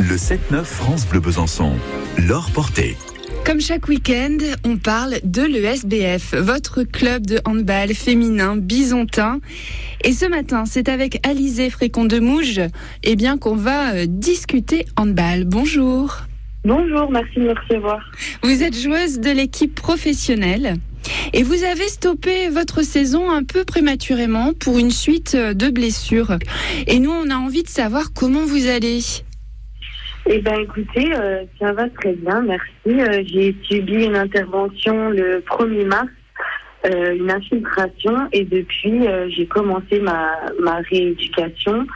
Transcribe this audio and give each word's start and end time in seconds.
Le 0.00 0.16
7-9 0.16 0.64
France 0.64 1.08
Bleu 1.08 1.20
Besançon. 1.20 1.72
L'or 2.18 2.50
porté. 2.50 2.98
Comme 3.46 3.62
chaque 3.62 3.88
week-end, 3.88 4.36
on 4.66 4.76
parle 4.76 5.14
de 5.24 5.40
l'ESBF, 5.40 6.34
votre 6.34 6.82
club 6.82 7.24
de 7.24 7.40
handball 7.46 7.94
féminin 7.94 8.58
bisontin. 8.58 9.40
Et 10.04 10.12
ce 10.12 10.26
matin, 10.26 10.64
c'est 10.66 10.90
avec 10.90 11.26
Alizé 11.26 11.70
Frécon 11.70 12.04
de 12.04 12.18
Mouge 12.18 12.60
eh 13.04 13.16
bien, 13.16 13.38
qu'on 13.38 13.56
va 13.56 13.94
euh, 13.94 14.04
discuter 14.06 14.84
handball. 14.98 15.44
Bonjour. 15.46 16.18
Bonjour, 16.66 17.10
merci 17.10 17.36
de 17.36 17.44
me 17.44 17.54
recevoir. 17.54 18.00
Vous 18.42 18.62
êtes 18.62 18.78
joueuse 18.78 19.18
de 19.18 19.30
l'équipe 19.30 19.74
professionnelle. 19.74 20.74
Et 21.32 21.42
vous 21.42 21.64
avez 21.64 21.88
stoppé 21.88 22.50
votre 22.50 22.82
saison 22.82 23.30
un 23.30 23.44
peu 23.44 23.64
prématurément 23.64 24.52
pour 24.52 24.78
une 24.78 24.90
suite 24.90 25.36
de 25.36 25.70
blessures. 25.70 26.36
Et 26.86 26.98
nous, 26.98 27.12
on 27.12 27.30
a 27.30 27.36
envie 27.36 27.62
de 27.62 27.68
savoir 27.68 28.12
comment 28.12 28.44
vous 28.44 28.66
allez. 28.66 29.00
Eh 30.28 30.40
bien, 30.40 30.58
écoutez, 30.58 31.14
euh, 31.14 31.44
ça 31.60 31.72
va 31.72 31.88
très 31.88 32.14
bien, 32.14 32.42
merci. 32.42 32.68
Euh, 32.88 33.22
j'ai 33.24 33.54
subi 33.62 34.04
une 34.06 34.16
intervention 34.16 35.10
le 35.10 35.40
1er 35.40 35.86
mars, 35.86 36.08
euh, 36.84 37.14
une 37.14 37.30
infiltration, 37.30 38.28
et 38.32 38.44
depuis, 38.44 39.06
j'ai 39.28 39.46
commencé 39.46 40.00
ma, 40.00 40.32
ma 40.60 40.78
rééducation 40.90 41.86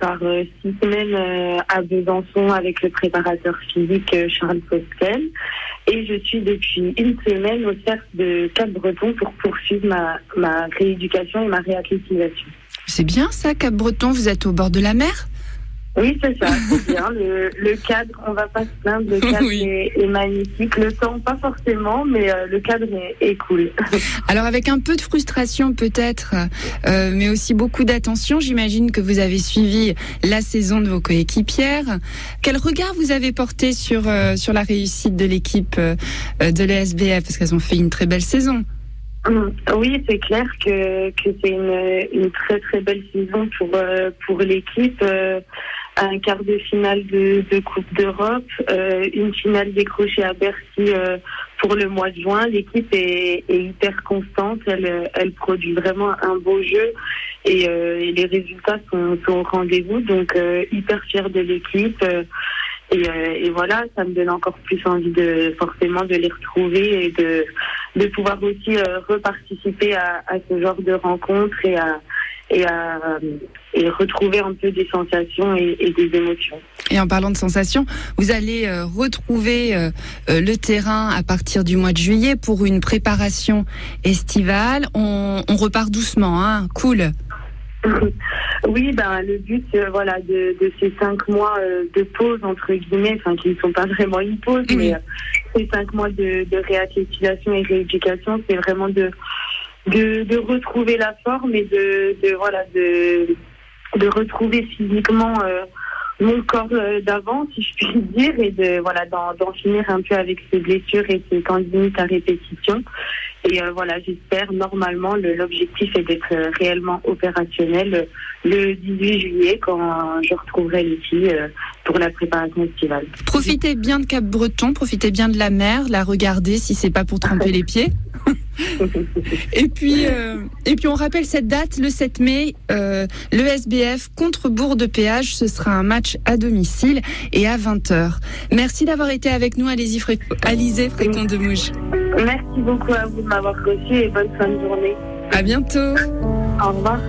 par 0.00 0.18
six 0.62 0.74
semaines 0.82 1.62
à 1.68 1.80
Besançon 1.80 2.48
avec 2.48 2.82
le 2.82 2.88
préparateur 2.88 3.56
physique 3.72 4.12
Charles 4.28 4.60
Postel. 4.68 5.30
Et 5.86 6.04
je 6.06 6.18
suis 6.24 6.40
depuis 6.40 6.92
une 6.96 7.16
semaine 7.24 7.64
au 7.66 7.72
cercle 7.86 8.06
de 8.14 8.50
Cap-Breton 8.54 9.12
pour 9.12 9.30
poursuivre 9.34 9.86
ma, 9.86 10.18
ma 10.36 10.66
rééducation 10.76 11.44
et 11.44 11.48
ma 11.48 11.60
réacclimatisation. 11.60 12.48
C'est 12.86 13.04
bien 13.04 13.30
ça, 13.30 13.54
Cap-Breton, 13.54 14.10
vous 14.10 14.28
êtes 14.28 14.44
au 14.46 14.52
bord 14.52 14.70
de 14.70 14.80
la 14.80 14.92
mer? 14.94 15.28
Oui, 15.96 16.18
c'est 16.20 16.36
ça, 16.38 16.48
c'est 16.68 16.92
bien. 16.92 17.08
Le, 17.10 17.76
cadre, 17.76 18.12
on 18.26 18.32
va 18.32 18.48
pas 18.48 18.62
se 18.62 18.82
plaindre, 18.82 19.08
le 19.08 19.20
cadre 19.20 19.44
est, 19.52 20.06
magnifique. 20.08 20.76
Le 20.76 20.90
temps, 20.92 21.20
pas 21.20 21.36
forcément, 21.40 22.04
mais 22.04 22.32
euh, 22.32 22.46
le 22.48 22.58
cadre 22.58 22.86
est, 23.20 23.36
cool. 23.36 23.70
Alors, 24.28 24.44
avec 24.44 24.68
un 24.68 24.80
peu 24.80 24.96
de 24.96 25.00
frustration 25.00 25.72
peut-être, 25.72 26.34
euh, 26.86 27.12
mais 27.14 27.28
aussi 27.28 27.54
beaucoup 27.54 27.84
d'attention, 27.84 28.40
j'imagine 28.40 28.90
que 28.90 29.00
vous 29.00 29.20
avez 29.20 29.38
suivi 29.38 29.94
la 30.24 30.40
saison 30.40 30.80
de 30.80 30.88
vos 30.88 31.00
coéquipières. 31.00 31.98
Quel 32.42 32.56
regard 32.56 32.92
vous 32.94 33.12
avez 33.12 33.30
porté 33.30 33.72
sur, 33.72 34.08
euh, 34.08 34.34
sur 34.34 34.52
la 34.52 34.62
réussite 34.62 35.14
de 35.14 35.26
l'équipe 35.26 35.76
de 35.78 36.64
l'ESBF 36.64 37.22
Parce 37.22 37.38
qu'elles 37.38 37.54
ont 37.54 37.60
fait 37.60 37.76
une 37.76 37.90
très 37.90 38.06
belle 38.06 38.22
saison. 38.22 38.64
Hum, 39.26 39.54
oui, 39.76 40.04
c'est 40.08 40.18
clair 40.18 40.44
que, 40.62 41.10
que 41.10 41.30
c'est 41.42 41.50
une, 41.50 42.22
une 42.24 42.30
très 42.32 42.58
très 42.60 42.80
belle 42.80 43.02
saison 43.12 43.48
pour, 43.58 43.70
pour 44.26 44.38
l'équipe 44.40 45.02
un 45.96 46.18
quart 46.18 46.42
de 46.42 46.58
finale 46.58 47.06
de, 47.06 47.44
de 47.50 47.60
Coupe 47.60 47.92
d'Europe, 47.94 48.44
euh, 48.70 49.08
une 49.12 49.32
finale 49.34 49.72
décrochée 49.72 50.24
à 50.24 50.32
Bercy 50.32 50.60
euh, 50.80 51.18
pour 51.60 51.74
le 51.76 51.88
mois 51.88 52.10
de 52.10 52.20
juin. 52.20 52.46
L'équipe 52.46 52.88
est, 52.92 53.44
est, 53.48 53.64
hyper 53.64 54.02
constante, 54.02 54.60
elle, 54.66 55.10
elle 55.14 55.32
produit 55.32 55.72
vraiment 55.72 56.10
un 56.22 56.36
beau 56.36 56.60
jeu 56.62 56.92
et, 57.44 57.68
euh, 57.68 58.00
et 58.00 58.12
les 58.12 58.26
résultats 58.26 58.78
sont, 58.90 59.16
sont 59.26 59.38
au 59.38 59.42
rendez-vous. 59.44 60.00
Donc 60.00 60.34
euh, 60.34 60.64
hyper 60.72 61.02
fière 61.04 61.30
de 61.30 61.40
l'équipe. 61.40 62.04
Et, 62.92 63.46
et, 63.46 63.50
voilà, 63.50 63.84
ça 63.96 64.04
me 64.04 64.10
donne 64.10 64.30
encore 64.30 64.58
plus 64.64 64.80
envie 64.84 65.10
de 65.10 65.54
forcément 65.58 66.04
de 66.04 66.14
les 66.16 66.28
retrouver 66.28 67.06
et 67.06 67.10
de, 67.10 67.44
de 67.96 68.06
pouvoir 68.08 68.40
aussi 68.42 68.76
reparticiper 69.08 69.94
à, 69.94 70.22
à 70.28 70.34
ce 70.48 70.60
genre 70.60 70.80
de 70.80 70.92
rencontres 70.92 71.56
et 71.64 71.76
à 71.76 72.00
et, 72.50 72.64
à, 72.64 73.18
et 73.74 73.88
retrouver 73.88 74.40
un 74.40 74.54
peu 74.54 74.70
des 74.70 74.86
sensations 74.90 75.56
et, 75.56 75.94
des 75.96 76.16
émotions. 76.16 76.60
Et 76.90 77.00
en 77.00 77.06
parlant 77.06 77.30
de 77.30 77.36
sensations, 77.36 77.86
vous 78.18 78.30
allez 78.30 78.66
euh, 78.66 78.84
retrouver 78.84 79.74
euh, 79.74 79.90
euh, 80.28 80.40
le 80.40 80.56
terrain 80.56 81.10
à 81.10 81.22
partir 81.22 81.64
du 81.64 81.76
mois 81.76 81.92
de 81.92 81.98
juillet 81.98 82.36
pour 82.36 82.64
une 82.64 82.80
préparation 82.80 83.64
estivale. 84.04 84.86
On, 84.94 85.42
on 85.48 85.56
repart 85.56 85.90
doucement, 85.90 86.42
hein 86.42 86.68
Cool. 86.74 87.10
Oui, 88.66 88.92
ben 88.92 89.20
le 89.20 89.36
but, 89.36 89.66
voilà, 89.92 90.18
de, 90.20 90.56
de, 90.58 90.72
ces 90.80 90.90
cinq 90.98 91.28
mois 91.28 91.58
de 91.94 92.02
pause 92.02 92.40
entre 92.42 92.72
guillemets, 92.72 93.20
enfin 93.20 93.36
qui 93.36 93.50
ne 93.50 93.56
sont 93.56 93.72
pas 93.72 93.84
vraiment 93.98 94.20
une 94.20 94.38
pause, 94.38 94.64
mais 94.74 94.94
ces 95.54 95.68
cinq 95.70 95.92
mois 95.92 96.08
de, 96.08 96.44
de 96.44 96.62
réathlétisation 96.66 97.52
et 97.52 97.62
rééducation, 97.62 98.40
c'est 98.48 98.56
vraiment 98.56 98.88
de 98.88 99.10
de, 99.86 100.22
de 100.24 100.36
retrouver 100.38 100.96
la 100.96 101.14
forme 101.24 101.54
et 101.54 101.64
de, 101.64 102.16
de 102.22 102.34
voilà 102.36 102.64
de, 102.74 103.36
de 103.96 104.08
retrouver 104.08 104.62
physiquement 104.76 105.34
euh, 105.44 105.64
mon 106.20 106.42
corps 106.42 106.68
euh, 106.72 107.00
d'avant, 107.00 107.46
si 107.54 107.62
je 107.62 107.74
puis 107.74 108.00
dire, 108.16 108.38
et 108.38 108.50
de 108.50 108.80
voilà 108.80 109.04
d'en 109.06 109.52
finir 109.52 109.84
un 109.88 110.00
peu 110.00 110.14
avec 110.14 110.38
ces 110.50 110.58
blessures 110.58 111.08
et 111.08 111.22
ces 111.30 111.42
tendinites 111.42 111.98
à 111.98 112.04
répétition. 112.04 112.82
Et 113.50 113.62
euh, 113.62 113.72
voilà, 113.72 114.00
j'espère 114.00 114.50
normalement 114.52 115.16
l'objectif 115.16 115.94
est 115.96 116.02
d'être 116.02 116.34
réellement 116.58 117.00
opérationnel 117.04 118.08
le 118.42 118.74
18 118.74 119.20
juillet 119.20 119.60
quand 119.60 120.22
je 120.22 120.34
retrouverai 120.34 120.98
filles 121.10 121.36
pour 121.84 121.98
la 121.98 122.08
préparation 122.08 122.64
estivale. 122.64 123.04
Profitez 123.26 123.74
bien 123.74 124.00
de 124.00 124.06
Cap 124.06 124.24
Breton, 124.24 124.72
profitez 124.72 125.10
bien 125.10 125.28
de 125.28 125.36
la 125.36 125.50
mer, 125.50 125.82
la 125.90 126.04
regardez 126.04 126.56
si 126.56 126.74
c'est 126.74 126.90
pas 126.90 127.04
pour 127.04 127.20
tremper 127.20 127.52
les 127.52 127.64
pieds. 127.64 127.88
et 129.52 129.68
puis, 129.68 130.06
euh, 130.06 130.38
et 130.66 130.76
puis 130.76 130.88
on 130.88 130.94
rappelle 130.94 131.24
cette 131.24 131.46
date, 131.46 131.78
le 131.78 131.90
7 131.90 132.20
mai, 132.20 132.54
euh, 132.70 133.06
le 133.32 133.40
SBF 133.40 134.10
contre 134.16 134.48
Bourg 134.48 134.76
de 134.76 134.86
Péage. 134.86 135.36
Ce 135.36 135.46
sera 135.46 135.72
un 135.72 135.82
match 135.82 136.16
à 136.24 136.36
domicile 136.36 137.00
et 137.32 137.46
à 137.46 137.56
20h. 137.56 138.18
Merci 138.52 138.84
d'avoir 138.84 139.10
été 139.10 139.28
avec 139.28 139.56
nous, 139.56 139.68
Alizé 139.68 139.98
Frécon 140.88 141.24
de 141.24 141.36
Mouge. 141.36 141.72
Merci 142.16 142.60
beaucoup 142.60 142.92
à 142.92 143.06
vous 143.06 143.22
de 143.22 143.26
m'avoir 143.26 143.54
reçu 143.64 143.94
et 143.94 144.08
bonne 144.08 144.30
fin 144.38 144.48
de 144.48 144.60
journée. 144.60 144.94
À 145.32 145.42
bientôt. 145.42 145.94
Au 146.62 146.68
revoir. 146.68 147.00